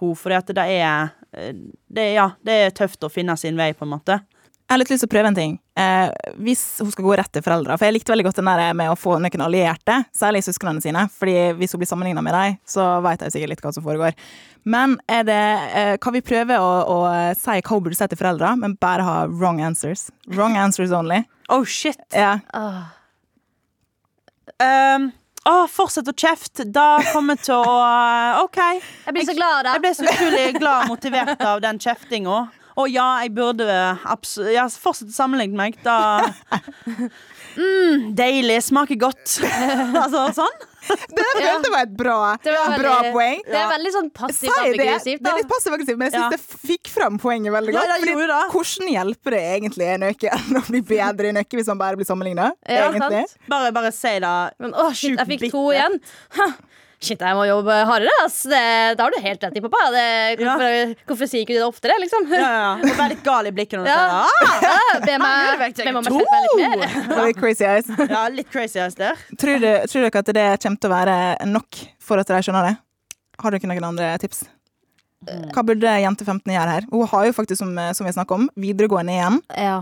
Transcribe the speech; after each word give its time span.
hun, 0.00 0.16
for 0.18 0.34
det 0.34 0.58
er 0.58 1.12
eh, 1.32 1.52
det, 1.88 2.08
Ja, 2.16 2.32
det 2.44 2.52
er 2.64 2.74
tøft 2.74 3.06
å 3.06 3.10
finne 3.12 3.36
sin 3.38 3.56
vei, 3.56 3.72
på 3.72 3.86
en 3.86 3.94
måte. 3.94 4.20
Jeg 4.66 4.74
har 4.74 4.78
litt 4.82 4.90
lyst 4.90 5.04
til 5.06 5.10
å 5.10 5.14
prøve 5.14 5.30
en 5.30 5.38
ting. 5.38 5.58
Eh, 5.76 6.08
hvis 6.40 6.62
hun 6.80 6.88
skal 6.88 7.04
gå 7.04 7.16
rett 7.20 7.28
til 7.36 7.42
foreldra 7.44 7.74
For 7.76 7.84
jeg 7.84 7.98
likte 7.98 8.08
veldig 8.14 8.24
godt 8.24 8.38
den 8.38 8.48
der 8.48 8.70
med 8.78 8.88
å 8.88 8.94
få 8.96 9.18
noen 9.20 9.42
allierte, 9.44 9.98
særlig 10.16 10.40
søsknene 10.46 10.80
sine. 10.80 11.02
Fordi 11.12 11.34
hvis 11.58 11.74
hun 11.76 11.82
blir 11.82 11.90
sammenligna 11.90 12.22
med 12.24 12.32
dem, 12.32 12.56
så 12.64 12.86
vet 13.04 13.26
jeg 13.26 13.34
sikkert 13.34 13.52
litt 13.52 13.64
hva 13.66 13.74
som 13.76 13.84
foregår. 13.84 14.16
Men 14.64 14.96
er 15.04 15.26
det 15.28 15.42
eh, 15.76 15.92
Kan 16.00 16.16
vi 16.16 16.24
prøve 16.24 16.56
å, 16.56 16.70
å 16.88 16.98
si 17.36 17.58
hva 17.60 17.74
hun 17.76 17.84
burde 17.84 17.98
si 17.98 18.08
til 18.08 18.22
foreldra, 18.22 18.54
men 18.56 18.78
bare 18.80 19.04
ha 19.04 19.18
wrong 19.28 19.60
answers? 19.60 20.08
Wrong 20.32 20.56
answers 20.56 20.96
only. 20.96 21.20
Oh, 21.52 21.64
shit. 21.68 22.00
Ja. 22.16 22.38
Åh. 22.56 22.80
Um, 24.56 25.10
å, 25.46 25.66
fortsett 25.70 26.08
å 26.08 26.14
kjefte. 26.16 26.64
Da 26.72 26.96
kommer 27.12 27.36
jeg 27.36 27.44
til 27.46 27.60
å 27.60 27.74
eh, 27.84 28.40
OK. 28.42 28.58
Jeg 29.06 29.14
blir 29.14 29.28
så 29.28 29.34
glad 29.36 29.68
av 29.68 29.76
Jeg 29.76 29.76
det. 29.76 29.82
ble 29.84 29.92
så 29.94 30.08
utrolig 30.08 30.46
glad 30.56 30.86
og 30.86 30.94
motivert 30.96 31.44
av 31.52 31.60
den 31.62 31.78
kjeftinga. 31.84 32.38
Og 32.76 32.90
ja, 32.92 33.06
jeg 33.24 33.32
burde 33.34 33.66
absolutt 34.04 34.52
ja, 34.52 34.66
Fortsett 34.68 35.08
å 35.08 35.16
sammenligne 35.16 35.56
meg. 35.56 35.78
Da 35.82 36.20
mm, 37.56 38.10
Deilig. 38.16 38.58
Smaker 38.66 38.98
godt. 39.00 39.38
altså 40.02 40.26
sånn. 40.36 40.58
Det 40.86 41.18
der 41.18 41.40
Ja. 41.42 41.54
følte 41.56 41.66
jeg 41.66 41.72
var 41.72 41.82
et 41.82 41.94
bra, 41.98 42.16
Det 42.44 42.52
var 42.54 42.74
bra 42.78 42.90
veldig- 43.00 43.12
poeng. 43.16 43.40
Det 43.46 43.56
er 43.58 43.70
veldig 43.72 43.92
sånn 43.96 44.06
Si 44.06 44.14
passivt 44.20 44.52
det. 44.54 44.66
aggressivt, 44.76 45.22
Det 45.24 45.32
er 45.32 45.36
litt 45.40 45.48
passiv 45.50 45.72
aggressivt, 45.74 45.98
men 45.98 46.10
jeg 46.10 46.14
syns 46.14 46.22
Ja. 46.22 46.28
det 46.30 46.40
fikk 46.68 46.86
fram 46.92 47.18
poenget 47.18 47.52
veldig 47.52 47.72
godt. 47.74 47.88
Ja, 47.88 47.96
Fordi 47.96 48.14
det. 48.14 48.38
hvordan 48.54 48.92
hjelper 48.94 49.30
det 49.30 49.42
egentlig 49.56 49.86
en 49.94 50.02
øke 50.12 50.30
å 50.60 50.66
bli 50.70 50.80
bedre 50.82 51.24
i 51.26 51.28
en 51.34 51.36
øke 51.42 51.56
hvis 51.58 51.66
man 51.72 51.78
bare 51.78 51.96
blir 51.96 52.06
sammenligna? 52.06 52.52
Ja? 52.68 52.92
Bare, 53.48 53.72
bare 53.72 53.92
si 53.92 54.14
det. 54.20 54.36
Men 54.60 54.72
å, 54.72 54.92
shit, 54.94 55.18
jeg 55.18 55.26
fikk 55.26 55.50
to 55.50 55.64
igjen. 55.74 55.98
Ha, 56.38 56.46
Shit, 56.96 57.20
jeg 57.20 57.36
må 57.36 57.42
jobbe 57.44 57.74
hardere, 57.90 58.12
ass. 58.24 58.38
Det, 58.48 58.60
da 58.96 59.04
har 59.04 59.12
du 59.12 59.18
helt 59.20 59.42
rett 59.44 59.56
i, 59.58 59.62
pappa. 59.66 59.82
Det, 59.92 60.04
hvorfor, 60.40 60.94
hvorfor 61.10 61.28
sier 61.28 61.42
ikke 61.44 61.52
du 61.52 61.60
det 61.60 61.66
oftere, 61.68 61.98
liksom? 62.00 62.24
Ja, 62.32 62.40
ja. 62.40 62.70
Og 62.80 62.96
være 62.96 63.10
litt 63.12 63.22
gal 63.26 63.50
i 63.50 63.52
blikket 63.52 63.78
når 63.82 63.84
du 63.84 63.92
Ja. 63.92 64.24
sier. 64.24 64.64
Ja, 64.64 64.98
Be 65.04 65.18
meg, 65.20 65.76
be 65.76 65.92
meg 65.92 66.08
to. 66.08 66.16
meg 66.16 66.46
litt 66.46 66.56
mer. 67.12 67.26
Litt 67.28 67.40
crazy 67.42 67.68
eyes. 67.68 67.90
Ah, 67.92 68.06
Ja, 68.16 68.22
litt 68.32 68.50
crazy 68.50 68.80
eyes 68.80 68.96
der. 68.96 69.12
Tror, 69.36 69.60
du, 69.60 69.68
tror 69.92 70.06
dere 70.08 70.24
at 70.24 70.32
det 70.40 70.46
kommer 70.64 70.80
til 70.80 70.90
å 70.90 70.94
være 70.96 71.16
nok 71.52 71.82
for 72.00 72.22
at 72.24 72.32
de 72.32 72.40
skjønner 72.48 72.70
det? 72.70 72.76
Har 73.44 73.52
dere 73.52 73.68
noen 73.74 73.90
andre 73.92 74.14
tips? 74.24 74.46
Hva 75.26 75.62
burde 75.66 75.92
jente 76.00 76.24
15 76.24 76.52
gjøre 76.52 76.74
her? 76.78 76.84
Hun 76.92 77.06
har 77.12 77.28
jo 77.28 77.32
faktisk, 77.36 77.58
som, 77.60 77.72
som 77.98 78.06
vi 78.06 78.12
om, 78.36 78.48
videregående 78.56 79.12
igjen. 79.16 79.38
Ja. 79.52 79.78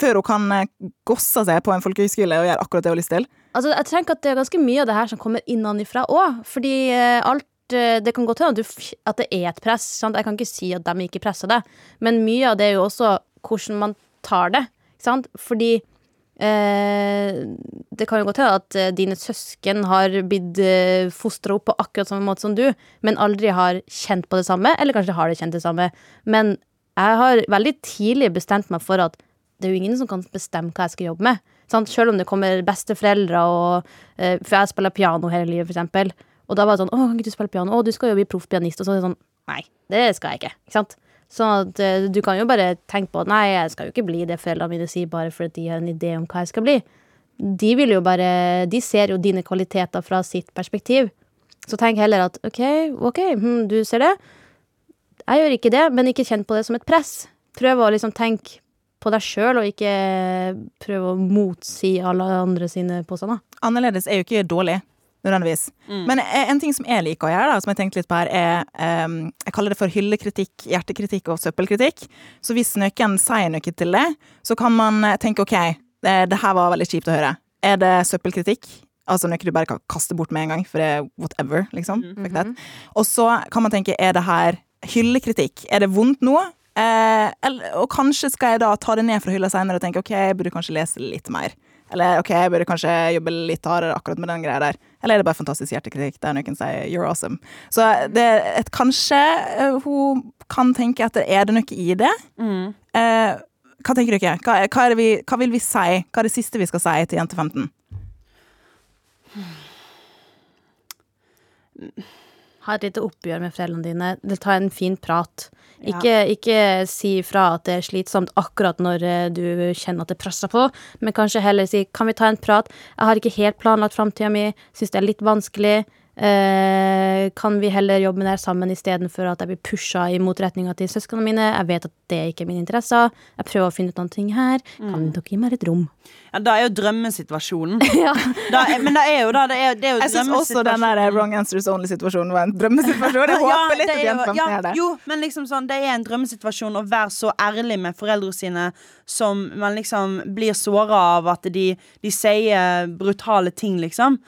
Før 0.00 0.20
hun 0.20 0.26
kan 0.28 0.44
eh, 0.52 0.68
gosse 1.08 1.44
seg 1.48 1.60
på 1.66 1.72
en 1.74 1.82
folkehøyskole 1.84 2.38
og 2.40 2.46
gjøre 2.48 2.62
akkurat 2.62 2.84
det 2.84 2.92
hun 2.92 2.96
har 2.96 3.00
lyst 3.02 3.12
til. 3.12 3.26
Altså, 3.54 3.70
jeg 3.70 3.86
tenker 3.86 4.16
at 4.16 4.22
det 4.24 4.32
er 4.32 4.40
ganske 4.40 4.60
mye 4.60 4.82
av 4.82 4.90
det 4.90 4.96
her 4.96 5.10
som 5.12 5.20
kommer 5.20 5.44
innenfra 5.50 6.04
òg. 6.10 6.42
Fordi 6.48 6.74
eh, 6.90 7.20
alt 7.22 7.76
eh, 7.76 8.00
Det 8.02 8.14
kan 8.16 8.26
godt 8.26 8.42
hende 8.42 8.64
at, 8.64 9.18
det 9.20 9.28
er 9.30 9.48
et 9.52 9.62
press. 9.62 9.86
Sant? 10.00 10.18
Jeg 10.18 10.26
kan 10.26 10.38
ikke 10.38 10.50
si 10.50 10.72
at 10.74 10.86
de 10.86 11.06
ikke 11.06 11.22
presser 11.22 11.50
det, 11.50 11.62
men 12.02 12.24
mye 12.26 12.50
av 12.50 12.58
det 12.58 12.70
er 12.70 12.78
jo 12.78 12.86
også 12.88 13.16
hvordan 13.46 13.80
man 13.80 13.98
tar 14.26 14.54
det. 14.54 14.64
Sant? 15.02 15.28
Fordi 15.38 15.72
eh, 15.78 17.40
det 17.94 18.08
kan 18.10 18.22
jo 18.22 18.28
godt 18.28 18.42
hende 18.42 18.58
at 18.58 18.78
eh, 18.80 18.92
dine 18.96 19.16
søsken 19.18 19.84
har 19.86 20.18
blitt 20.26 20.58
eh, 20.58 21.12
fostra 21.14 21.58
opp 21.58 21.68
på 21.70 21.78
akkurat 21.78 22.10
samme 22.10 22.26
måte 22.26 22.46
som 22.46 22.56
du, 22.58 22.66
men 23.06 23.20
aldri 23.22 23.52
har 23.54 23.82
kjent 23.86 24.26
på 24.30 24.40
det 24.40 24.48
samme, 24.48 24.74
eller 24.80 24.96
kanskje 24.96 25.16
har 25.18 25.30
det 25.30 25.38
kjent 25.38 25.54
det 25.54 25.62
samme. 25.64 25.90
Men 26.26 26.56
jeg 26.98 27.20
har 27.20 27.44
veldig 27.50 27.74
tidlig 27.86 28.32
bestemt 28.34 28.70
meg 28.72 28.82
for 28.82 29.02
at 29.02 29.18
det 29.60 29.68
er 29.68 29.74
jo 29.74 29.82
ingen 29.82 29.98
som 29.98 30.10
kan 30.10 30.24
bestemme 30.34 30.74
hva 30.74 30.88
jeg 30.88 30.96
skal 30.96 31.12
jobbe 31.12 31.26
med. 31.28 31.53
Sant? 31.70 31.88
Selv 31.88 32.12
om 32.12 32.18
det 32.20 32.26
kommer 32.28 32.62
besteforeldre 32.66 33.44
og 33.48 33.86
eh, 34.18 34.38
For 34.42 34.58
jeg 34.58 34.72
spiller 34.74 34.94
piano 34.94 35.30
hele 35.32 35.50
livet, 35.50 35.68
for 35.68 35.74
eksempel. 35.76 36.12
Og 36.48 36.58
da 36.58 36.66
var 36.66 36.76
det 36.76 36.84
sånn 36.84 36.92
'Å, 36.92 37.08
kan 37.08 37.16
ikke 37.16 37.30
du 37.30 37.36
spille 37.36 37.54
piano?' 37.54 37.72
'Å, 37.72 37.84
du 37.84 37.92
skal 37.92 38.12
jo 38.12 38.18
bli 38.20 38.28
proffpianist.' 38.28 38.80
Og 38.80 38.86
så 38.86 38.92
er 38.92 39.00
det 39.00 39.08
sånn 39.08 39.20
Nei, 39.44 39.60
det 39.92 40.16
skal 40.16 40.32
jeg 40.32 40.40
ikke. 40.40 40.54
Ikke 40.64 40.72
sant? 40.72 40.96
Sånn 41.28 41.68
at 41.68 41.80
eh, 41.80 42.06
du 42.08 42.22
kan 42.24 42.38
jo 42.38 42.46
bare 42.48 42.78
tenke 42.88 43.12
på 43.12 43.20
at 43.24 43.28
nei, 43.28 43.52
jeg 43.52 43.72
skal 43.74 43.88
jo 43.88 43.92
ikke 43.92 44.06
bli 44.08 44.24
det 44.24 44.38
foreldrene 44.40 44.72
mine 44.72 44.88
sier, 44.88 45.10
bare 45.10 45.32
fordi 45.34 45.52
de 45.58 45.68
har 45.68 45.82
en 45.82 45.90
idé 45.90 46.14
om 46.16 46.24
hva 46.24 46.44
jeg 46.44 46.52
skal 46.52 46.64
bli. 46.64 46.78
De 47.40 47.74
vil 47.74 47.90
jo 47.90 48.00
bare 48.00 48.64
De 48.70 48.80
ser 48.80 49.10
jo 49.10 49.18
dine 49.18 49.42
kvaliteter 49.42 50.00
fra 50.06 50.22
sitt 50.22 50.48
perspektiv. 50.54 51.10
Så 51.68 51.76
tenk 51.80 51.98
heller 51.98 52.28
at 52.28 52.38
OK, 52.44 52.60
ok, 53.00 53.20
hm, 53.40 53.68
du 53.68 53.82
ser 53.84 54.04
det. 54.04 54.12
Jeg 55.24 55.40
gjør 55.40 55.56
ikke 55.56 55.72
det, 55.72 55.84
men 55.92 56.08
ikke 56.08 56.26
kjenn 56.28 56.44
på 56.44 56.56
det 56.56 56.66
som 56.68 56.76
et 56.76 56.84
press. 56.88 57.26
Prøv 57.56 57.80
å 57.80 57.92
liksom 57.92 58.12
tenke 58.16 58.60
på 59.04 59.12
deg 59.12 59.24
sjøl, 59.24 59.60
og 59.60 59.68
ikke 59.68 59.92
prøve 60.82 61.12
å 61.12 61.20
motsi 61.20 61.98
alle 62.00 62.26
andre 62.40 62.68
sine 62.72 63.02
påstander. 63.08 63.42
Annerledes 63.64 64.08
er 64.08 64.20
jo 64.20 64.26
ikke 64.26 64.44
dårlig, 64.48 64.78
nødvendigvis. 65.24 65.66
Men 66.08 66.22
eh, 66.22 66.48
en 66.52 66.60
ting 66.62 66.74
som 66.76 66.88
jeg 66.88 67.04
liker 67.06 67.28
å 67.28 67.34
gjøre, 67.34 67.52
da, 67.52 67.60
som 67.64 67.72
jeg 67.72 67.80
tenkte 67.82 68.00
litt 68.00 68.10
på 68.10 68.18
her, 68.18 68.30
er 68.32 69.04
um, 69.04 69.18
Jeg 69.44 69.56
kaller 69.56 69.74
det 69.74 69.80
for 69.80 69.92
hyllekritikk, 69.92 70.66
hjertekritikk 70.72 71.30
og 71.32 71.40
søppelkritikk. 71.42 72.06
Så 72.44 72.56
hvis 72.56 72.74
noen 72.80 73.18
sier 73.20 73.52
noe 73.52 73.76
til 73.84 73.96
det, 73.96 74.06
så 74.46 74.56
kan 74.58 74.74
man 74.76 75.04
eh, 75.04 75.20
tenke 75.20 75.44
OK, 75.44 75.56
det, 76.04 76.16
det 76.32 76.40
her 76.40 76.56
var 76.56 76.72
veldig 76.74 76.88
kjipt 76.88 77.12
å 77.12 77.16
høre. 77.16 77.36
Er 77.64 77.80
det 77.80 77.94
søppelkritikk? 78.08 78.68
Altså 79.10 79.28
noe 79.28 79.40
du 79.40 79.52
bare 79.52 79.68
kan 79.68 79.80
kaste 79.92 80.16
bort 80.16 80.32
med 80.32 80.46
en 80.46 80.54
gang, 80.54 80.68
for 80.68 80.80
det 80.80 80.90
er 80.96 81.08
whatever, 81.20 81.66
liksom. 81.76 82.00
Mm 82.00 82.26
-hmm. 82.26 82.54
Og 82.96 83.06
så 83.06 83.42
kan 83.52 83.62
man 83.62 83.70
tenke, 83.70 83.96
er 83.98 84.12
det 84.12 84.24
her 84.24 84.56
hyllekritikk? 84.82 85.66
Er 85.70 85.80
det 85.80 85.92
vondt 85.92 86.22
nå? 86.22 86.38
Eh, 86.74 87.28
og 87.78 87.86
kanskje 87.92 88.32
skal 88.34 88.54
jeg 88.54 88.64
da 88.64 88.72
ta 88.80 88.96
det 88.98 89.04
ned 89.06 89.22
fra 89.22 89.34
hylla 89.34 89.50
senere 89.52 89.78
og 89.78 89.84
tenke 89.84 90.02
ok, 90.02 90.10
jeg 90.10 90.36
burde 90.38 90.52
kanskje 90.54 90.74
lese 90.74 91.02
litt 91.02 91.30
mer. 91.32 91.54
Eller 91.94 92.18
ok, 92.18 92.30
jeg 92.34 92.50
burde 92.50 92.66
kanskje 92.66 92.92
jobbe 93.14 93.34
litt 93.50 93.66
hardere 93.68 93.94
akkurat 93.94 94.18
med 94.18 94.30
den 94.32 94.42
greia 94.42 94.60
der. 94.62 94.78
Eller 95.04 95.14
er 95.14 95.22
det 95.22 95.28
bare 95.28 95.38
fantastisk 95.38 95.74
hjertekritikk 95.76 96.18
der 96.24 96.34
noen 96.34 96.56
sier 96.58 96.88
'you're 96.90 97.06
awesome'? 97.06 97.38
Så 97.70 97.86
det 98.10 98.26
et 98.58 98.70
kanskje 98.74 99.20
eh, 99.58 99.78
hun 99.84 100.32
kan 100.50 100.74
tenke 100.74 101.04
at 101.04 101.16
er 101.16 101.44
det 101.44 101.54
noe 101.54 101.70
i 101.70 101.94
det. 101.94 102.14
Eh, 102.94 103.36
hva 103.84 103.94
tenker 103.94 104.18
dere? 104.18 104.38
Hva, 104.42 104.66
hva, 104.66 104.88
det 104.88 104.96
vi, 104.96 105.08
hva 105.22 105.38
vil 105.38 105.52
vi 105.52 105.60
si? 105.60 106.02
Hva 106.10 106.22
er 106.22 106.28
det 106.28 106.32
siste 106.32 106.58
vi 106.58 106.66
skal 106.66 106.80
si 106.80 107.06
til 107.06 107.18
jente 107.20 107.36
15? 107.36 107.70
Ha 112.64 112.76
et 112.76 112.86
lite 112.86 113.02
oppgjør 113.04 113.42
med 113.42 113.54
foreldrene 113.54 113.84
dine. 113.84 114.36
Ta 114.40 114.56
en 114.56 114.70
fin 114.72 114.96
prat. 114.96 115.48
Ja. 115.84 115.92
Ikke, 115.92 116.14
ikke 116.32 116.58
si 116.88 117.18
fra 117.26 117.50
at 117.58 117.66
det 117.68 117.74
er 117.76 117.84
slitsomt 117.84 118.32
akkurat 118.40 118.78
når 118.80 119.04
eh, 119.04 119.26
du 119.34 119.42
kjenner 119.76 120.06
at 120.06 120.14
det 120.14 120.20
presser 120.22 120.48
på, 120.48 120.68
men 121.04 121.16
kanskje 121.16 121.42
heller 121.44 121.68
si 121.68 121.84
kan 121.92 122.08
vi 122.08 122.16
ta 122.16 122.30
en 122.30 122.40
prat. 122.40 122.70
Jeg 122.94 123.10
har 123.10 123.20
ikke 123.20 123.34
helt 123.36 123.60
planlagt 123.60 123.96
framtida 123.96 124.30
mi, 124.32 124.46
syns 124.72 124.94
det 124.94 125.02
er 125.02 125.08
litt 125.10 125.24
vanskelig. 125.24 125.82
Eh, 126.16 127.30
kan 127.34 127.56
vi 127.60 127.68
heller 127.74 127.98
jobbe 127.98 128.18
med 128.18 128.26
det 128.28 128.34
her 128.36 128.42
sammen 128.42 128.70
istedenfor 128.70 129.26
at 129.32 129.40
jeg 129.42 129.50
blir 129.50 129.58
pusha 129.66 130.04
i 130.14 130.20
motretninga 130.22 130.74
til 130.78 130.86
søsknene 130.90 131.24
mine? 131.26 131.46
Jeg 131.56 131.66
vet 131.66 131.88
at 131.88 131.94
det 132.12 132.20
ikke 132.30 132.44
er 132.44 132.50
mine 132.52 132.62
interesser. 132.62 133.10
Jeg 133.40 133.48
prøver 133.48 133.66
å 133.66 133.74
finne 133.74 133.90
ut 133.90 133.98
noen 133.98 134.12
ting 134.12 134.28
her. 134.36 134.62
Kan 134.78 135.08
dere 135.14 135.26
gi 135.26 135.38
meg 135.40 135.56
et 135.56 135.66
rom? 135.66 135.88
Ja, 136.34 136.38
da 136.44 136.54
er 136.58 136.68
jo 136.68 136.72
drømmesituasjonen. 136.78 137.82
ja. 138.04 138.12
Da 138.54 138.62
men 138.82 138.94
det 138.94 139.04
er 139.10 139.20
jo 139.24 139.34
da 139.34 139.44
det 139.50 139.58
er, 139.58 139.74
det 139.80 139.90
er 139.90 139.96
jo 139.96 140.04
Jeg 140.04 140.14
syns 140.14 140.32
også 140.38 140.64
den 140.66 140.86
der 140.86 141.02
wrong 141.14 141.34
answers 141.38 141.66
only-situasjonen 141.70 142.32
var 142.36 142.46
en 142.46 142.54
drømmesituasjon. 142.62 143.34
Jeg 143.34 143.42
håper 143.48 143.80
litt 143.80 143.90
det 143.90 143.96
at 143.96 143.98
er 143.98 144.04
jo- 144.04 144.08
jentene 144.12 144.38
ja, 144.38 144.48
gjør 144.54 144.64
det. 144.68 144.74
Jo, 144.78 144.88
men 145.10 145.22
liksom 145.26 145.50
sånn, 145.50 145.68
det 145.70 145.80
er 145.82 145.96
en 145.96 146.06
drømmesituasjon 146.06 146.78
å 146.78 146.86
være 146.94 147.10
så 147.14 147.34
ærlig 147.40 147.80
med 147.88 147.98
foreldrene 147.98 148.38
sine 148.38 148.70
som 149.06 149.48
man 149.58 149.74
liksom 149.74 150.20
blir 150.36 150.54
såra 150.58 151.02
av 151.18 151.34
at 151.34 151.50
de, 151.54 151.72
de 151.74 152.10
sier 152.14 152.86
brutale 153.00 153.50
ting, 153.50 153.80
liksom. 153.82 154.20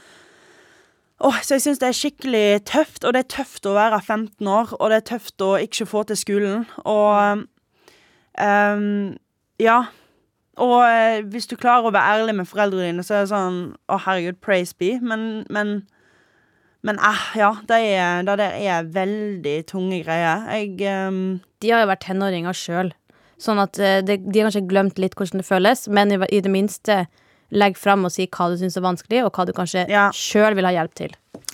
Åh, 1.24 1.36
så 1.42 1.56
jeg 1.56 1.62
syns 1.64 1.78
det 1.80 1.88
er 1.88 1.96
skikkelig 1.96 2.48
tøft, 2.68 3.04
og 3.04 3.14
det 3.16 3.22
er 3.22 3.30
tøft 3.38 3.66
å 3.68 3.72
være 3.76 4.02
15 4.02 4.48
år, 4.52 4.74
og 4.76 4.90
det 4.92 4.98
er 4.98 5.06
tøft 5.14 5.40
å 5.44 5.54
ikke 5.56 5.86
få 5.88 6.02
til 6.08 6.18
skolen, 6.20 6.66
og 6.84 7.46
um, 8.40 9.14
Ja. 9.62 9.84
Og 10.56 10.78
eh, 10.88 11.20
hvis 11.28 11.46
du 11.50 11.52
klarer 11.60 11.84
å 11.84 11.92
være 11.92 12.16
ærlig 12.16 12.34
med 12.38 12.48
foreldrene 12.48 12.88
dine, 12.88 13.02
så 13.04 13.14
er 13.14 13.24
det 13.26 13.28
sånn 13.28 13.58
Å, 13.92 13.98
herregud, 14.06 14.38
praise 14.40 14.72
be, 14.78 14.94
men, 15.04 15.44
men 15.52 15.82
men 16.86 17.00
eh, 17.02 17.24
ja, 17.40 17.50
det, 17.68 17.80
er, 17.98 18.22
det 18.24 18.46
er 18.46 18.88
veldig 18.94 19.56
tunge 19.68 19.98
greier. 20.04 20.46
Jeg 20.54 20.78
um 21.08 21.40
De 21.60 21.72
har 21.72 21.82
jo 21.82 21.90
vært 21.90 22.04
tenåringer 22.06 22.56
sjøl, 22.56 22.92
sånn 23.42 23.60
at 23.60 23.76
de, 23.76 24.16
de 24.16 24.38
har 24.38 24.48
kanskje 24.48 24.68
glemt 24.68 25.00
litt 25.00 25.16
hvordan 25.16 25.42
det 25.42 25.48
føles, 25.48 25.86
men 25.88 26.14
i, 26.14 26.20
i 26.30 26.40
det 26.44 26.52
minste 26.52 27.02
legg 27.52 27.76
fram 27.78 28.04
og 28.04 28.12
si 28.12 28.26
hva 28.26 28.48
du 28.50 28.56
syns 28.60 28.76
er 28.76 28.82
vanskelig, 28.82 29.24
og 29.24 29.32
hva 29.32 29.46
du 29.46 29.52
kanskje 29.52 29.88
Ja. 29.88 30.10
sjøl 30.10 30.54
vil 30.54 30.64
ha 30.64 30.72
hjelp 30.72 30.94
til. 30.94 31.10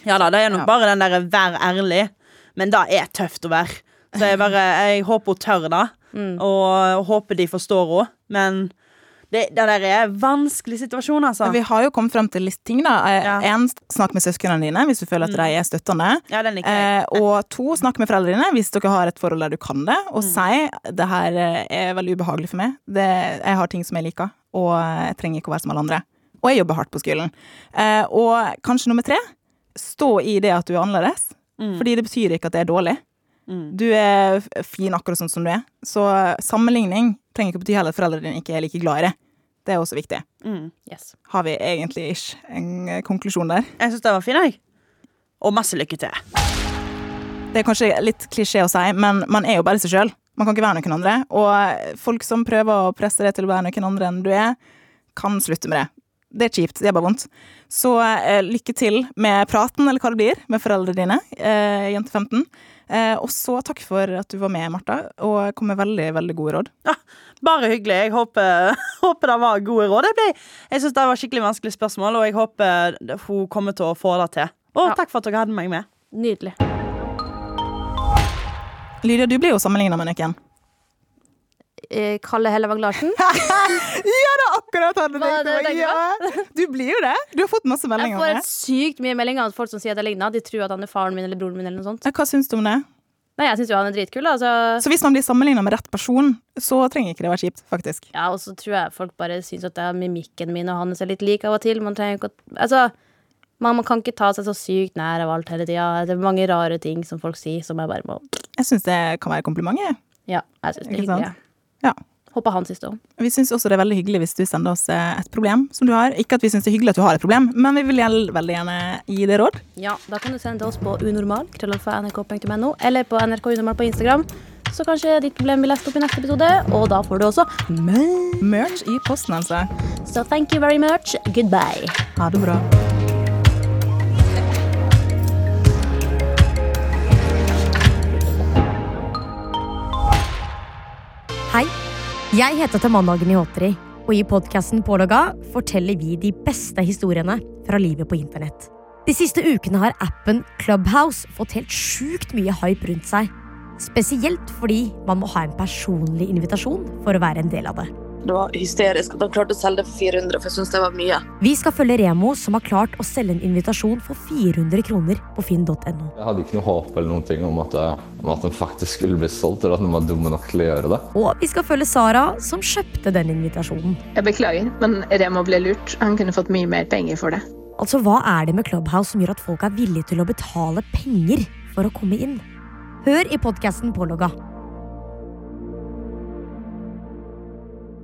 Ja 0.07 0.19
da, 0.19 0.31
det 0.31 0.41
er 0.41 0.51
nok 0.51 0.67
Ja. 0.67 0.67
bare 0.67 0.87
den 0.95 0.99
derre 0.99 1.21
'vær 1.29 1.59
ærlig', 1.61 2.11
men 2.57 2.71
det 2.71 2.87
er 2.91 3.07
tøft 3.13 3.45
å 3.45 3.51
være. 3.51 3.83
Så 4.15 4.21
jeg 4.21 4.39
bare 4.39 4.53
Jeg 4.53 5.05
håper 5.05 5.27
hun 5.27 5.37
tør 5.37 5.69
det, 5.71 5.91
og 6.41 7.07
håper 7.07 7.37
de 7.37 7.47
forstår 7.47 7.87
henne. 7.89 8.09
Men 8.29 8.71
det, 9.33 9.47
det 9.55 9.65
der 9.65 9.81
er 9.81 10.03
en 10.05 10.19
vanskelig 10.21 10.79
situasjon, 10.83 11.25
altså. 11.25 11.51
Vi 11.53 11.61
har 11.61 11.85
jo 11.85 11.91
kommet 11.91 12.13
frem 12.13 12.29
til 12.29 12.43
litt 12.43 12.59
ting. 12.65 12.83
da 12.83 13.07
Ja. 13.09 13.41
En, 13.41 13.67
snakk 13.91 14.13
med 14.13 14.23
søsknene 14.23 14.61
dine 14.61 14.85
hvis 14.87 15.01
du 15.01 15.07
føler 15.07 15.25
at 15.25 15.33
de 15.33 15.57
er 15.57 15.63
støttende. 15.65 16.21
Ja, 16.29 16.43
den 16.43 16.55
liker 16.57 16.69
jeg. 16.69 17.07
Eh, 17.13 17.21
og 17.23 17.49
to, 17.49 17.75
snakk 17.75 17.99
med 17.99 18.09
foreldrene 18.09 18.37
dine 18.37 18.53
hvis 18.53 18.71
dere 18.71 18.91
har 18.91 19.07
et 19.09 19.19
forhold 19.19 19.41
der 19.41 19.49
du 19.49 19.57
kan 19.57 19.87
det. 19.87 19.97
Og 20.13 20.23
si 20.23 20.69
det 20.93 21.09
her 21.09 21.33
eh, 21.33 21.67
er 21.71 21.95
veldig 21.95 22.17
ubehagelig 22.19 22.49
for 22.51 22.57
meg. 22.59 22.77
Det, 22.87 23.41
jeg 23.43 23.57
har 23.57 23.67
ting 23.69 23.85
som 23.85 23.97
jeg 23.97 24.05
liker, 24.13 24.31
og 24.57 24.73
jeg 24.77 25.19
trenger 25.21 25.43
ikke 25.43 25.53
å 25.53 25.55
være 25.57 25.65
som 25.65 25.75
alle 25.75 25.85
andre. 25.85 26.01
Og 26.43 26.51
jeg 26.51 26.63
jobber 26.63 26.79
hardt 26.81 26.93
på 26.93 27.03
skolen. 27.03 27.31
Eh, 27.79 28.05
og 28.11 28.59
kanskje 28.67 28.91
nummer 28.91 29.07
tre, 29.07 29.19
stå 29.79 30.11
i 30.21 30.39
det 30.43 30.53
at 30.55 30.67
du 30.69 30.75
er 30.75 30.83
annerledes. 30.83 31.31
Fordi 31.63 31.93
det 31.95 32.03
betyr 32.03 32.33
ikke 32.35 32.49
at 32.51 32.57
det 32.57 32.63
er 32.65 32.71
dårlig. 32.73 32.97
Du 33.47 33.85
er 33.95 34.41
fin 34.67 34.95
akkurat 34.97 35.21
sånn 35.21 35.31
som 35.31 35.45
du 35.45 35.51
er. 35.53 35.63
Så 35.87 36.03
sammenligning 36.43 37.13
trenger 37.37 37.55
ikke 37.55 37.63
bety 37.65 37.77
heller 37.77 37.95
at 37.95 37.99
foreldrene 37.99 38.31
dine 38.31 38.43
ikke 38.43 38.57
er 38.57 38.65
like 38.65 38.81
glad 38.83 39.03
i 39.03 39.07
det. 39.09 39.13
Det 39.63 39.75
er 39.75 39.83
også 39.83 39.95
viktig. 39.95 40.19
Mm. 40.43 40.71
Yes. 40.91 41.13
Har 41.31 41.45
vi 41.47 41.55
egentlig 41.55 42.09
ikke 42.17 42.57
en 42.59 42.89
eh, 42.91 43.03
konklusjon 43.07 43.53
der? 43.53 43.67
Jeg 43.79 43.93
syns 43.93 44.03
det 44.03 44.15
var 44.17 44.25
fin, 44.25 44.39
jeg. 44.43 44.57
Og 45.43 45.55
masse 45.55 45.79
lykke 45.79 45.99
til. 46.03 46.17
Det 47.53 47.61
er 47.61 47.67
kanskje 47.67 47.93
litt 48.03 48.27
klisjé 48.33 48.65
å 48.65 48.71
si, 48.71 48.83
men 48.97 49.23
man 49.31 49.47
er 49.47 49.61
jo 49.61 49.67
bare 49.67 49.83
seg 49.83 49.93
sjøl. 49.95 50.13
Man 50.43 50.49
kan 50.49 50.57
ikke 50.59 50.67
være 50.67 50.81
noen 50.83 50.95
andre. 50.99 51.17
Og 51.39 51.97
folk 52.03 52.25
som 52.27 52.43
prøver 52.49 52.89
å 52.89 52.95
presse 52.99 53.23
deg 53.23 53.35
til 53.37 53.47
å 53.47 53.53
være 53.53 53.69
noen 53.71 53.87
andre 53.93 54.09
enn 54.11 54.23
du 54.27 54.31
er, 54.35 54.57
kan 55.15 55.39
slutte 55.45 55.71
med 55.71 55.79
det. 55.85 55.89
Det 56.33 56.47
er 56.49 56.55
kjipt. 56.57 56.79
Det 56.81 56.89
er 56.89 56.95
bare 56.97 57.05
vondt. 57.05 57.27
Så 57.71 57.91
eh, 58.03 58.41
lykke 58.43 58.73
til 58.75 59.03
med 59.21 59.47
praten, 59.53 59.85
eller 59.87 60.01
hva 60.01 60.11
det 60.15 60.19
blir, 60.23 60.41
med 60.51 60.63
foreldrene 60.65 60.97
dine, 60.97 61.19
eh, 61.37 61.91
jente 61.93 62.11
15. 62.11 62.47
Eh, 62.89 63.15
og 63.21 63.29
så 63.33 63.59
takk 63.65 63.85
for 63.85 64.09
at 64.19 64.33
du 64.33 64.39
var 64.41 64.51
med, 64.53 64.67
Martha, 64.73 64.97
og 65.29 65.53
kom 65.61 65.69
med 65.71 65.79
veldig, 65.79 66.09
veldig 66.17 66.37
gode 66.41 66.57
råd. 66.57 66.73
Ja, 66.89 66.97
bare 67.45 67.71
hyggelig. 67.77 68.01
Jeg 68.07 68.15
håper, 68.17 68.73
håper 69.05 69.35
det 69.35 69.39
var 69.45 69.65
gode 69.69 69.91
råd. 69.93 70.09
Jeg, 70.11 70.19
ble- 70.23 70.35
jeg 70.73 70.87
syns 70.87 70.97
det 70.99 71.07
var 71.13 71.21
skikkelig 71.23 71.47
vanskelig 71.51 71.77
spørsmål, 71.77 72.23
og 72.23 72.27
jeg 72.31 72.39
håper 72.41 73.01
hun 73.29 73.47
kommer 73.53 73.77
til 73.77 73.93
å 73.93 73.97
få 73.97 74.17
det 74.25 74.31
til. 74.41 74.57
Og 74.73 74.89
Ja. 74.89 74.97
takk 75.05 75.13
for 75.13 75.21
at 75.21 75.29
dere 75.29 75.45
hadde 75.45 75.53
meg 75.61 75.69
med. 75.77 75.85
Nydelig. 76.17 76.57
Lydia, 79.03 79.27
du 79.27 79.39
blir 79.39 79.55
jo 79.55 79.61
sammenligna 79.63 79.99
med 79.99 80.13
noen. 80.13 80.35
Eh, 81.91 82.19
Kalle 82.25 82.53
Hellevang 82.53 82.81
Larsen. 82.81 83.13
Ja, 84.03 84.33
det 84.39 84.45
er 84.45 84.55
akkurat 84.57 84.99
han 84.99 85.13
det 85.15 85.21
tenkte 85.23 85.53
på! 85.67 85.73
Ja. 85.77 86.45
Du 86.57 86.63
blir 86.73 86.89
jo 86.91 86.99
det. 87.05 87.15
Du 87.37 87.43
har 87.45 87.51
fått 87.51 87.67
masse 87.69 87.89
meldinger 87.91 88.19
Jeg 88.25 88.39
får 88.41 88.49
sykt 88.49 89.03
mye 89.05 89.15
meldinger 89.19 89.45
av 89.45 89.55
folk 89.57 89.71
som 89.71 89.83
sier 89.83 89.93
at 89.95 90.01
jeg 90.01 90.09
ligner. 90.09 90.33
De 90.35 90.41
tror 90.45 90.65
at 90.67 90.73
han 90.75 90.83
er 90.83 90.91
faren 90.91 91.15
min 91.17 91.27
eller 91.27 91.39
broren 91.39 91.59
min. 91.59 91.69
eller 91.69 91.79
noe 91.83 91.87
sånt 91.87 92.09
Hva 92.09 92.27
syns 92.29 92.51
du 92.51 92.57
om 92.59 92.67
det? 92.67 92.79
Nei, 93.41 93.47
jeg 93.49 93.61
syns 93.63 93.71
jo 93.73 93.77
han 93.79 93.89
er 93.89 93.95
dritkul. 93.97 94.27
Altså. 94.29 94.49
Så 94.85 94.91
hvis 94.93 95.05
man 95.07 95.15
blir 95.17 95.25
sammenligna 95.25 95.63
med 95.65 95.75
rett 95.77 95.89
person, 95.93 96.35
så 96.61 96.81
trenger 96.93 97.15
ikke 97.15 97.25
det 97.27 97.33
være 97.33 97.43
kjipt, 97.47 97.63
faktisk. 97.73 98.11
Ja, 98.13 98.27
og 98.35 98.41
så 98.43 98.53
tror 98.59 98.77
jeg 98.77 98.97
folk 98.97 99.15
bare 99.21 99.39
syns 99.45 99.65
at 99.69 99.77
det 99.79 99.87
er 99.89 99.97
mimikken 99.97 100.53
min 100.55 100.69
og 100.73 100.83
hans 100.83 101.01
er 101.05 101.11
litt 101.13 101.25
lik 101.25 101.47
av 101.49 101.57
og 101.57 101.65
til. 101.65 101.81
Man 101.85 101.97
trenger 101.99 102.21
ikke 102.21 102.33
å 102.33 102.59
Altså, 102.67 102.87
man, 103.63 103.79
man 103.79 103.87
kan 103.87 104.03
ikke 104.03 104.15
ta 104.19 104.33
seg 104.37 104.47
så 104.49 104.55
sykt 104.57 104.99
nær 104.99 105.25
av 105.25 105.33
alt 105.37 105.51
hele 105.53 105.67
tida. 105.69 106.05
Det 106.09 106.17
er 106.17 106.23
mange 106.23 106.47
rare 106.51 106.79
ting 106.83 107.05
som 107.07 107.21
folk 107.23 107.39
sier, 107.41 107.63
som 107.67 107.81
jeg 107.83 107.91
bare 107.91 108.07
må 108.09 108.19
Jeg 108.59 108.69
syns 108.69 108.87
det 108.89 109.01
kan 109.23 109.33
være 109.35 109.47
komplimenter. 109.47 109.93
jeg. 109.93 110.01
Ja, 110.37 110.43
jeg 110.65 110.79
syns 110.79 110.89
det 110.89 110.97
er 110.99 111.05
hyggelig. 111.07 111.33
Ja. 111.83 111.95
Håper 112.33 112.55
han 112.55 112.65
syns 112.65 112.81
det 112.81 112.89
òg. 112.89 112.95
Vi 113.21 113.29
syns 113.33 113.51
også 113.53 113.69
det 113.69 113.77
er 113.77 113.83
veldig 113.83 113.97
hyggelig 113.99 114.23
hvis 114.23 114.35
du 114.39 114.45
sender 114.49 114.73
oss 114.73 114.87
eh, 114.89 115.19
et 115.21 115.29
problem 115.35 115.67
som 115.77 115.89
du 115.89 115.93
har. 115.93 116.15
Ikke 116.17 116.39
at 116.39 116.45
vi 116.45 116.49
syns 116.53 116.65
det 116.65 116.71
er 116.73 116.77
hyggelig 116.79 116.95
at 116.95 117.01
du 117.01 117.05
har 117.05 117.19
et 117.19 117.25
problem, 117.25 117.51
men 117.53 117.77
vi 117.77 117.83
vil 117.91 118.01
veldig 118.33 118.57
gjerne 118.57 118.77
gi 119.11 119.27
det 119.29 119.37
råd. 119.43 119.59
Ja, 119.83 119.99
da 120.09 120.21
kan 120.23 120.33
du 120.33 120.41
sende 120.41 120.65
oss 120.69 120.81
på 120.81 120.97
unormal, 121.05 121.45
krøllalfa.nrk.no, 121.59 122.73
eller 122.81 123.05
på 123.05 123.21
NRK 123.21 123.53
Unormal 123.53 123.77
på 123.77 123.89
Instagram. 123.91 124.25
Så 124.73 124.87
kanskje 124.89 125.19
ditt 125.21 125.37
problem 125.37 125.61
blir 125.61 125.75
lest 125.75 125.89
opp 125.91 125.99
i 125.99 126.01
neste 126.01 126.23
episode, 126.23 126.49
og 126.73 126.87
da 126.89 127.03
får 127.05 127.21
du 127.21 127.27
også 127.29 127.45
merch. 128.41 128.81
I 128.89 128.97
posten, 129.05 129.37
altså. 129.37 129.67
Så 130.09 130.25
thank 130.25 130.55
you 130.57 130.61
very 130.65 130.81
much. 130.81 131.13
Goodbye. 131.37 131.85
Ha 132.17 132.31
det 132.33 132.41
bra. 132.41 132.57
Hei, 141.53 141.67
jeg 142.33 142.57
heter 142.63 142.81
Tamanna 142.81 143.13
Gniotri, 143.21 143.75
og 144.07 144.13
i 144.17 144.23
podkasten 144.25 144.81
Pålogga 144.87 145.35
forteller 145.53 145.99
vi 146.01 146.15
de 146.17 146.31
beste 146.47 146.81
historiene 146.81 147.35
fra 147.67 147.77
livet 147.77 148.09
på 148.09 148.17
internett. 148.17 148.71
De 149.05 149.13
siste 149.13 149.45
ukene 149.45 149.83
har 149.83 149.93
appen 150.01 150.41
Clubhouse 150.63 151.29
fått 151.37 151.53
helt 151.59 151.69
sjukt 151.69 152.33
mye 152.33 152.57
hype 152.63 152.89
rundt 152.89 153.05
seg. 153.05 153.29
Spesielt 153.85 154.55
fordi 154.63 154.87
man 155.05 155.21
må 155.21 155.29
ha 155.35 155.45
en 155.45 155.53
personlig 155.59 156.31
invitasjon 156.33 156.89
for 157.05 157.13
å 157.13 157.21
være 157.21 157.45
en 157.45 157.53
del 157.53 157.69
av 157.69 157.83
det. 157.83 157.91
Det 158.23 158.35
var 158.37 158.53
hysterisk 158.55 159.17
at 159.17 159.23
han 159.25 159.33
klarte 159.35 159.55
å 159.55 159.59
selge 159.59 159.83
det 159.83 159.89
for 159.89 159.99
400, 159.99 160.39
for 160.39 160.49
jeg 160.49 160.55
syns 160.55 160.71
det 160.71 160.81
var 160.83 160.95
mye. 160.95 161.19
Vi 161.43 161.53
skal 161.59 161.75
følge 161.75 161.97
Remo, 161.99 162.33
som 162.39 162.55
har 162.55 162.63
klart 162.67 162.95
å 163.03 163.07
selge 163.07 163.35
en 163.35 163.43
invitasjon 163.49 163.99
for 164.05 164.19
400 164.29 164.85
kroner 164.87 165.19
på 165.37 165.45
finn.no. 165.49 165.75
Jeg 165.83 166.27
hadde 166.29 166.45
ikke 166.45 166.59
noe 166.61 166.67
håp 166.69 166.93
eller 166.95 167.09
noen 167.11 167.25
ting 167.27 167.43
om 167.47 167.59
at, 167.65 167.75
om 168.23 168.31
at 168.35 168.47
den 168.47 168.55
faktisk 168.55 169.01
skulle 169.01 169.19
bli 169.19 169.31
solgt, 169.33 169.67
eller 169.67 169.75
at 169.79 169.83
den 169.83 169.97
var 169.97 170.07
dumme 170.07 170.31
nok 170.35 170.47
til 170.53 170.63
å 170.63 170.69
gjøre 170.69 170.93
det. 170.95 171.01
Og 171.19 171.43
vi 171.43 171.51
skal 171.51 171.67
følge 171.67 171.89
Sara, 171.91 172.25
som 172.43 172.63
kjøpte 172.63 173.15
den 173.19 173.35
invitasjonen. 173.35 173.99
Jeg 174.15 174.29
beklager, 174.29 174.71
men 174.85 175.01
Remo 175.11 175.43
ble 175.49 175.63
lurt. 175.67 175.97
Han 176.05 176.15
kunne 176.21 176.35
fått 176.37 176.53
mye 176.55 176.71
mer 176.71 176.87
penger 176.93 177.19
for 177.19 177.35
det. 177.35 177.43
Altså, 177.83 177.99
Hva 178.05 178.21
er 178.37 178.47
det 178.47 178.55
med 178.55 178.69
Clubhouse 178.69 179.11
som 179.11 179.25
gjør 179.25 179.35
at 179.35 179.43
folk 179.43 179.67
er 179.67 179.75
villige 179.75 180.13
til 180.13 180.23
å 180.23 180.29
betale 180.29 180.87
penger 180.95 181.43
for 181.75 181.89
å 181.89 181.95
komme 181.97 182.21
inn? 182.23 182.39
Hør 183.03 183.27
i 183.35 183.41
podkasten 183.43 183.91
Pålogga 183.97 184.31